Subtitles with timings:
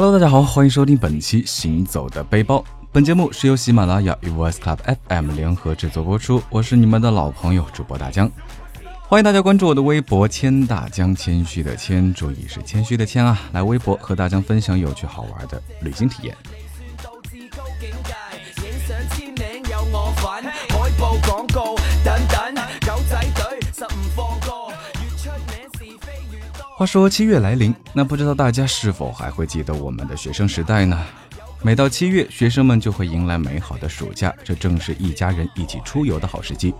[0.00, 2.58] Hello，大家好，欢迎收听本期《行走的背包》。
[2.92, 4.78] 本节目是由喜马拉雅与 Voice Club
[5.08, 6.40] FM 联合制作播出。
[6.50, 8.30] 我是你们的老朋友主播大江，
[9.08, 13.36] 欢迎大家关注我的微博“谦大江”，谦虚的谦，注意是谦虚的谦啊！
[13.50, 16.36] 来微博和大江分享有趣好玩的旅行体验。
[26.78, 30.96] 话说七月来临，那不知道大家是否还会记得我们的学生时代呢？
[31.60, 36.72] 每到七月，学生们就会迎来美好的暑假，这正是一家人一起出游的好时机。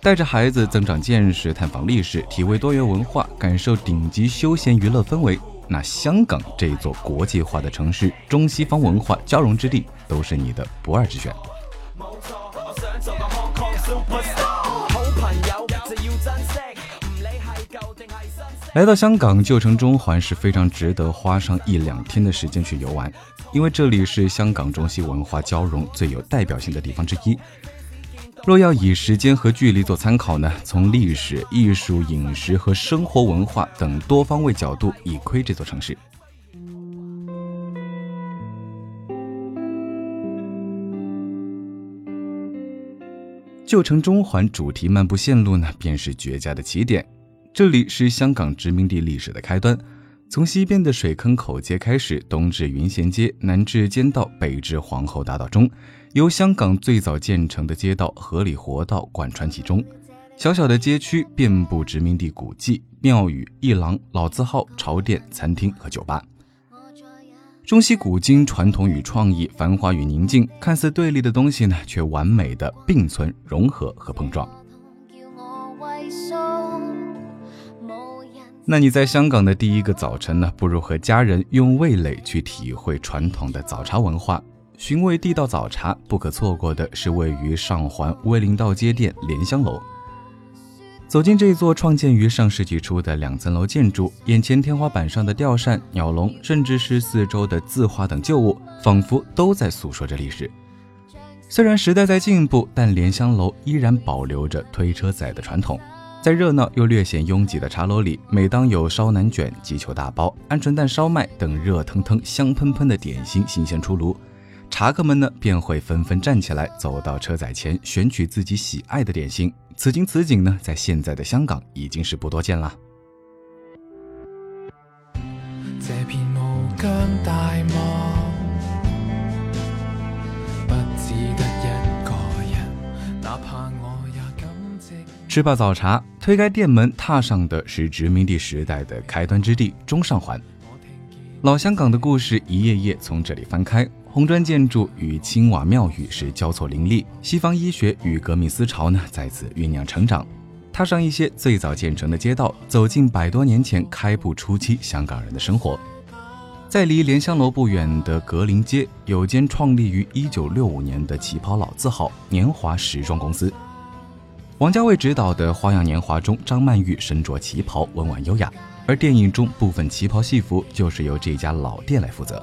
[0.00, 11.30] 带着孩子增长见识、探访历史、体味多元文化、感受顶级休闲娱乐氛围，那香港这座国际化的城市，中西方文化交融之地，都是你的不二之选。
[18.74, 23.12] 来到香港旧城中环是非常值得花上一两天的时间去游玩，
[23.52, 27.38] 因为这里是香港中西文化交融最有代表性的地方之一。
[28.46, 35.96] 若要以时间和距离做参考呢，从历史、艺术、饮食和生活文化等多方位角度一窥这座城市。
[43.66, 47.06] 旧城中环主题漫步线路呢，便是绝佳的起点。
[47.54, 49.78] 这里是香港殖民地历史的开端，
[50.30, 55.70] 从西边的水坑口街开始，东至云贤街，南至尖道，北至皇后大道中，
[56.14, 59.84] 由香港最早建成的街道河里活道贯穿其中。
[60.34, 66.22] 小小的街区遍布殖民地古迹、庙宇、一廊、老字号、潮店、餐厅和酒吧。
[67.66, 74.48] 中西古今、传统与创意、繁华与宁静，看似对立的东西呢，却完美的并存、融合和碰撞。
[78.64, 80.52] 那你在香港的第一个早晨呢？
[80.56, 84.40] 不如和家人用味蕾去体会传统的早茶文化，
[84.78, 85.92] 寻味地道早茶。
[86.06, 89.82] 不可错过的是位于上环威灵道街店莲香楼。
[91.08, 100.48] 走进这座创建于上世纪初的两层楼建筑，眼前天花板上的吊扇、鸟笼，甚至是四周的字画等旧物，仿佛都在诉说着历史。
[101.48, 105.78] 虽然时代在进步，但莲香楼依然保留着推车仔的传统。
[106.22, 114.16] 在热闹又略显拥挤的茶楼里，每当有烧腩卷、鸡球大包、鹌鹑蛋烧麦等热腾腾、香喷喷的点心新鲜出炉，
[114.70, 119.52] 茶客们呢便会纷纷站起来，走到车载前选取自己喜爱的点心。
[119.76, 122.72] 此情此景呢，在现在的香港已经是不多见了。
[135.32, 140.38] 吃罢早茶，推开店门，踏上的是殖民地时代的开端之地——中上环。
[141.40, 150.26] 老香港的故事一页页从这里翻开，红砖建筑与青瓦庙宇是交错林立，西方医学与革命思潮呢在此酝酿成长。
[150.70, 155.80] 踏上一些最早建成的街道，走进百多年前开埠初期香港人的生活。
[156.68, 163.50] 在离莲香楼不远的格林街，有间创立于1965年的旗袍老字号年华时装公司。
[164.62, 168.48] 王家卫执导的《花样年华》中，张曼玉身着旗袍，温婉优雅。
[168.86, 172.40] 而电影中部分旗袍戏服就是由这家老店来负责。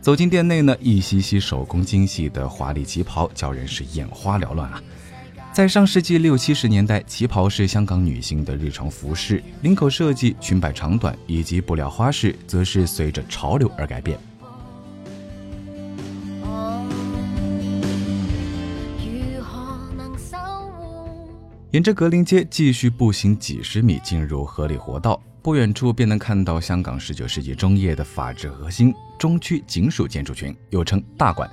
[0.00, 4.82] 走进店内呢，一袭袭手工精细的华丽旗袍，叫人是眼花缭乱啊！
[5.52, 14.18] 在上世纪六七十年代，旗袍是香港女性的日常服饰，领口设计、裙摆长短以及布料花式，则是随着潮流而改变。
[21.72, 31.48] 沿着格林街继续步行几十米，进入河里活道，不远处便能看到香港十九世纪中叶的法治核心——中区警署建筑群，又称大馆。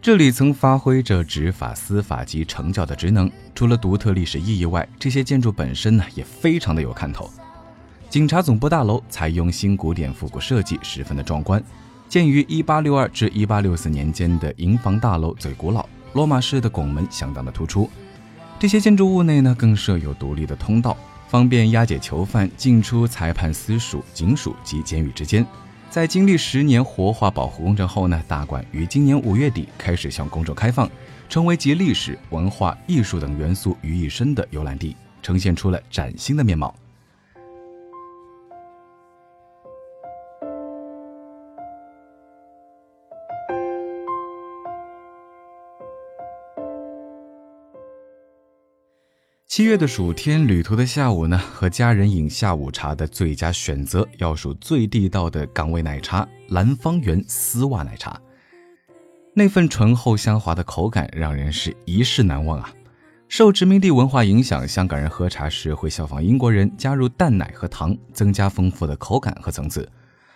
[0.00, 3.28] 这里曾发挥着执法、司法及惩教的职能。
[3.52, 7.28] 除了独特历史意义外，这些建筑本身呢也非常的有看头。
[8.08, 11.60] 警察总部大楼采用新古典复古设计，十分的壮观。
[12.08, 17.90] 建于1862至1864年间的营房大楼最古老，罗马式的拱门相当的突出。
[18.58, 20.96] 这些建筑物内呢，更设有独立的通道，
[21.28, 25.46] 方便押解囚犯进出裁判私署、警署及监狱之间。
[25.90, 30.90] 在经历十年活化保护工程后呢，大馆于今年五月底开始向公众开放，
[31.28, 36.74] 成为集历史文化艺术等元素于一身的游览地，呈现出了崭新的面貌。
[49.56, 58.20] 七月的暑天，旅途的下午呢，和家人饮下午茶的最佳选择，要数最地道的港味奶茶——蓝方园丝袜奶茶。
[59.32, 62.70] 那份醇厚香滑的口感，让人是一世难忘啊！
[63.30, 69.90] 受殖民地文化影响，香港人喝茶时会效仿英国人，加入淡奶和糖，增加丰富的口感和层次。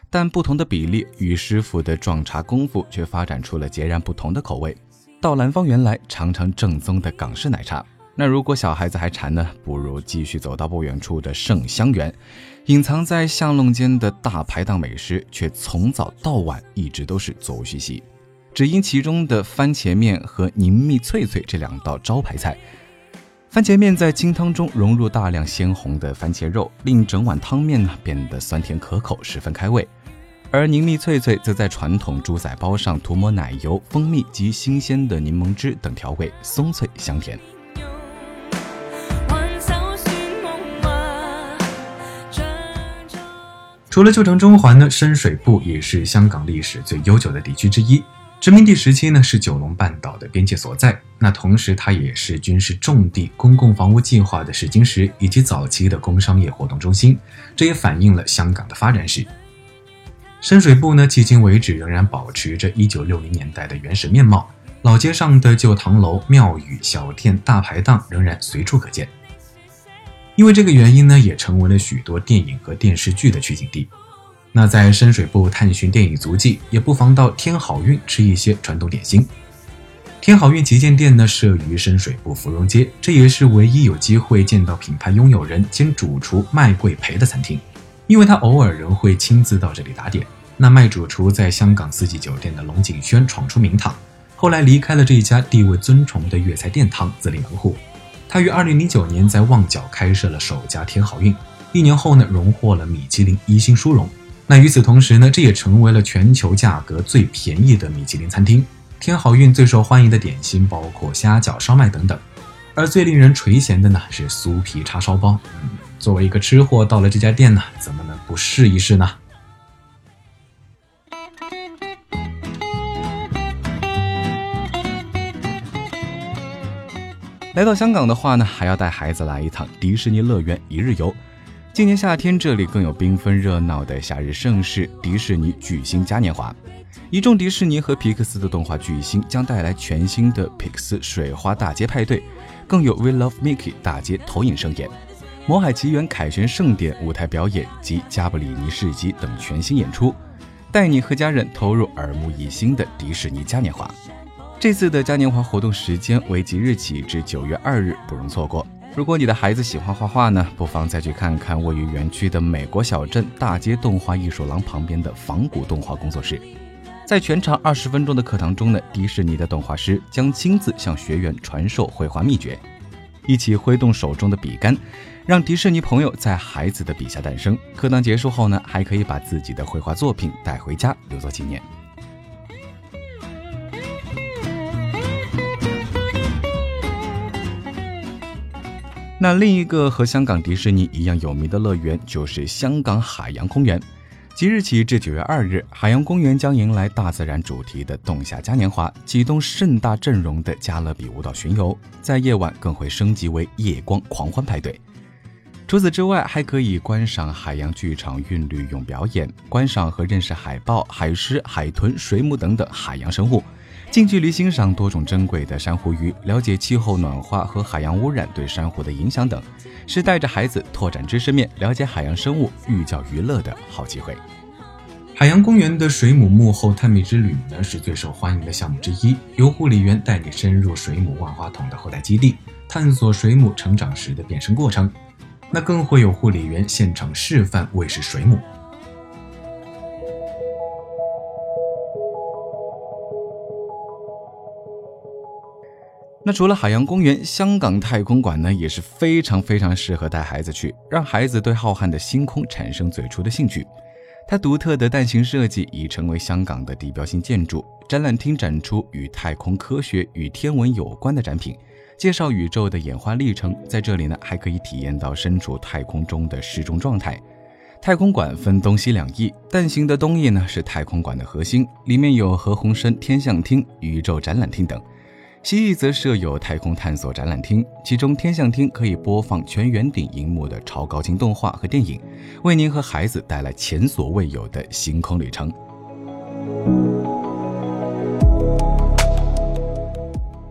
[0.09, 4.75] 但不同的比例与师傅的撞茶功夫，却发展出了截然不同的口味。
[5.21, 7.85] 到蓝方园来尝尝正宗的港式奶茶。
[8.21, 12.15] 那如果小孩子还馋呢，不如继续走到不远处的盛香园，
[12.67, 18.03] 隐藏在巷弄间的大排档美食，却从早到晚一直都是座无虚席。
[18.53, 22.59] 只因其中的番茄面和凝蜜脆脆这两道招牌菜。
[23.49, 29.89] 番茄面在清汤中融入大量鲜红的番茄肉，令整碗汤面呢变得酸甜可口，十分开胃。
[30.51, 37.41] 而凝蜜脆脆则在传统猪仔包上涂抹奶油、蜂蜜及新鲜的柠檬汁等调味，松脆香甜。
[43.91, 48.01] 除了旧城中环呢，深水埗也是香港历史最悠久的地区之一。
[48.39, 50.97] 殖民地时期呢，是九龙半岛的边界所在。
[51.19, 57.19] 那同时，它也是军事重地、公共房屋计划的试金石，以及早期的工商业活动中心。
[57.57, 59.27] 这也反映了香港的发展史。
[60.41, 64.49] 深水埗呢，迄今为止仍然保持着一九六零年代的原始面貌。
[64.83, 69.09] 老街上的旧唐楼、庙宇、小店、大排档仍然随处可见。
[70.37, 73.89] 因为这个原因呢，也成为了许多电影和电视剧的取景地。
[74.53, 79.27] 那在深水埗探寻电影足迹，也不妨到天好运吃一些传统点心。
[80.21, 87.61] 天好运旗舰店呢，设于深水埗芙蓉街，这也是唯一有机会见到品牌拥有人兼主厨麦贵培的餐厅，
[88.07, 90.27] 因为他偶尔仍会亲自到这里打点。
[90.57, 93.95] 那麦主厨在香港四季酒店的龙景轩闯出名堂，
[94.37, 97.77] 后来离开了这一家地位尊崇的粤菜殿堂，自立门户。
[98.33, 101.35] 他于二零零九年在旺角开设了首家天好运，
[101.73, 104.09] 一年后呢，荣获了米其林一星殊荣。
[104.47, 108.65] 那与此同时呢，这也成为了全球价格最便宜的米其林餐厅。
[109.01, 112.17] 天好运最受欢迎的点心包括虾饺、烧麦等等，
[112.77, 115.37] 而最令人垂涎的呢是酥皮叉烧包。
[115.99, 119.11] 作为一个吃货，到了这家店呢，怎么能不试一试呢？
[127.55, 131.13] 来到香港的话呢，还要带孩子来一趟迪士尼乐园一日游。
[131.73, 136.55] 今年夏天这里更有缤纷热闹的夏日盛事——迪士尼巨星嘉年华。
[137.11, 142.23] 一众迪士尼和皮克斯的动画巨星将带来全新的皮克斯水花大街派对，
[142.69, 144.89] 更有 We Love Mickey 大街投影盛宴、
[145.45, 150.15] 魔海奇缘凯旋盛典舞台表演及加布里尼市集等全新演出，
[150.71, 153.93] 带你和家人投入耳目一新的迪士尼嘉年华。
[154.61, 158.67] 这次的嘉年华活动时间为即日起至九月二日，不容错过。
[158.95, 166.39] 如果你的孩子喜欢画画呢，不妨再去看看位于园区的美国小镇大街动画艺术廊旁边的仿古动画工作室。
[167.07, 172.59] 在全长二十分钟的课堂中呢，迪士尼的动画师将亲自向学员传授绘画秘诀，
[173.27, 174.77] 一起挥动手中的笔杆，
[175.25, 177.57] 让迪士尼朋友在孩子的笔下诞生。
[177.75, 181.63] 课堂结束后呢，还可以把自己的绘画作品带回家留作纪念。
[189.23, 193.79] 那另一个和香港迪士尼一样有名的乐园，就是香港海洋公园。
[194.35, 204.81] 即日起至九月二日，海洋公园将迎来大自然主题的冬夏嘉年华，启动盛大阵容的加勒比舞蹈巡游，在夜晚更会升级为夜光狂欢派对。
[205.69, 213.45] 除此之外，还可以观赏海洋剧场韵律咏表演，观赏和认识海豹、海狮、海豚、水母等等海洋生物。
[213.91, 219.43] 近距离欣赏多种珍贵的珊瑚鱼，了解气候暖化和海洋污染对珊瑚的影响等，
[219.85, 224.17] 是带着孩子拓展知识面、了解海洋生物、寓教于乐的好机会。
[225.17, 232.37] 海洋公园的水母幕后探秘之旅呢，是最受欢迎的项目之一，由护理员带你深入水母万花筒的后代基地，
[232.69, 234.89] 探索水母成长时的变身过程。
[235.51, 238.39] 那更会有护理员现场示范喂食水母。
[246.23, 253.67] 那除了海洋公园，香港太空馆呢也是非常非常适合带孩子去，让孩子对浩瀚的星空产生最初的兴趣。
[254.29, 257.65] 它独特的蛋形设计已成为香港的地标性建筑。
[257.89, 261.57] 展览厅展出与太空科学与天文有关的展品，
[261.99, 263.57] 介绍宇宙的演化历程。
[263.67, 267.19] 在这里呢，还可以体验到身处太空中的失重状态。
[267.83, 274.81] 太空馆分东西两翼，蛋形的东翼呢是太空馆的核心，里面有何鸿燊天象厅、宇宙展览厅等。
[275.43, 281.99] 西翼则设有太空探索展览厅，其中天象厅可以播放全圆顶荧幕的超高清动画和电影，
[282.45, 285.51] 为您和孩子带来前所未有的星空旅程。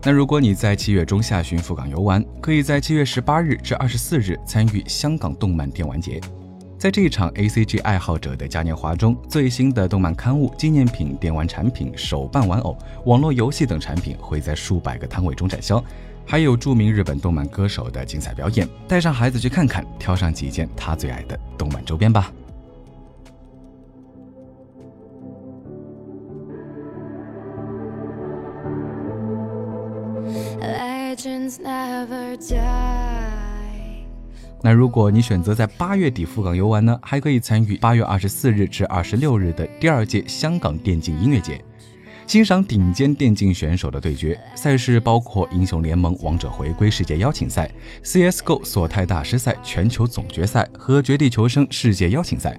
[0.02, 6.20] 那如果你在七月中下旬赴港游玩，可以在七月十八日至二十四日参与香港动漫电玩节。
[6.80, 15.84] 在这一场 A C G 爱好者的嘉年华中，最新的动漫刊物、纪念品、电玩产品、手办玩偶、网络游戏等产品会在数百个摊位中展销，
[16.24, 18.66] 还有著名日本动漫歌手的精彩表演。
[18.88, 22.32] 带上孩子去看看，挑上几件他最爱的动漫周边吧。
[30.62, 33.19] Legends never die.
[34.62, 41.64] 那如果你选择在八月底赴港游玩呢，还可以参与八月二十四日至二十六日的第二届香港电竞音乐节，
[42.26, 44.38] 欣赏顶尖电竞选手的对决。
[44.54, 47.70] 赛事包括英雄联盟、王者回归世界邀请赛、
[48.04, 52.54] CS:GO 索泰大师赛全球总决赛和绝地求生世界邀请赛。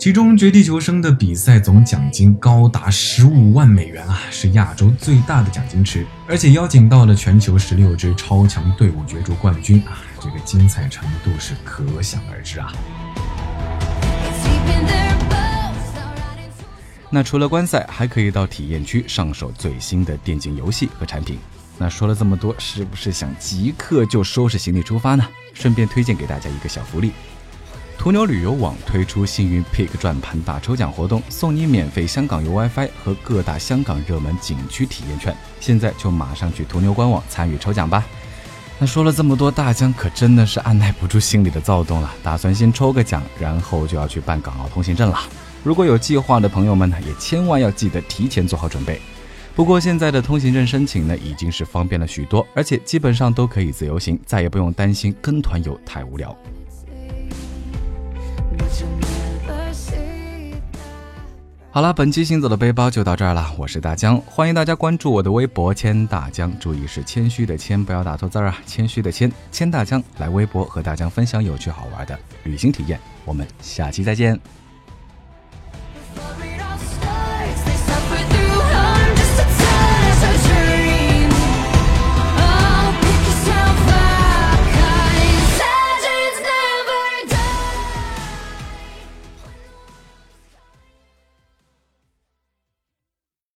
[0.00, 12.72] 其中，《绝地求生》的比赛总奖金高达十五万美元啊，是亚洲最大的奖金池，而且邀请到了全球十六支超强队伍角逐冠军啊，这个精彩程度是可想而知啊。
[17.10, 21.38] 那除了观赛，还可以到体验区上手最新的电竞游戏和产品。
[21.76, 25.28] 那说了这么多，是不是想即刻就收拾行李出发呢？
[25.52, 27.12] 顺便推荐给大家一个小福利。
[28.00, 35.36] 途牛旅游网推出幸运 Pick 转盘大抽奖活动，送你免费香港游 WiFi 和各大香港热门景区体验券。
[35.60, 38.06] 现在就马上去途牛官网参与抽奖吧！
[38.78, 45.20] 那说了这么多，大江可真的是按耐不住心里的躁动了，打算先抽个奖，然后就要去办港澳通行证了。
[45.62, 48.98] 如果有计划的朋友们呢，也千万要记得提前做好准备。
[49.54, 56.34] 不过现在的通行证申请呢，已经是方便了许多，而且基本上都可以自由行，再也不用担心跟团游太无聊。
[61.72, 63.48] 好了，本期行走的背包就到这儿了。
[63.56, 68.58] 我是大江，欢迎大家关注我的微博“谦大江”，注意是谦虚的谦，不要打错字儿啊！
[68.66, 72.98] 谦虚的谦，谦大江来微博和大江分享有趣好玩的旅行体验。
[73.24, 74.59] 我们下期再见。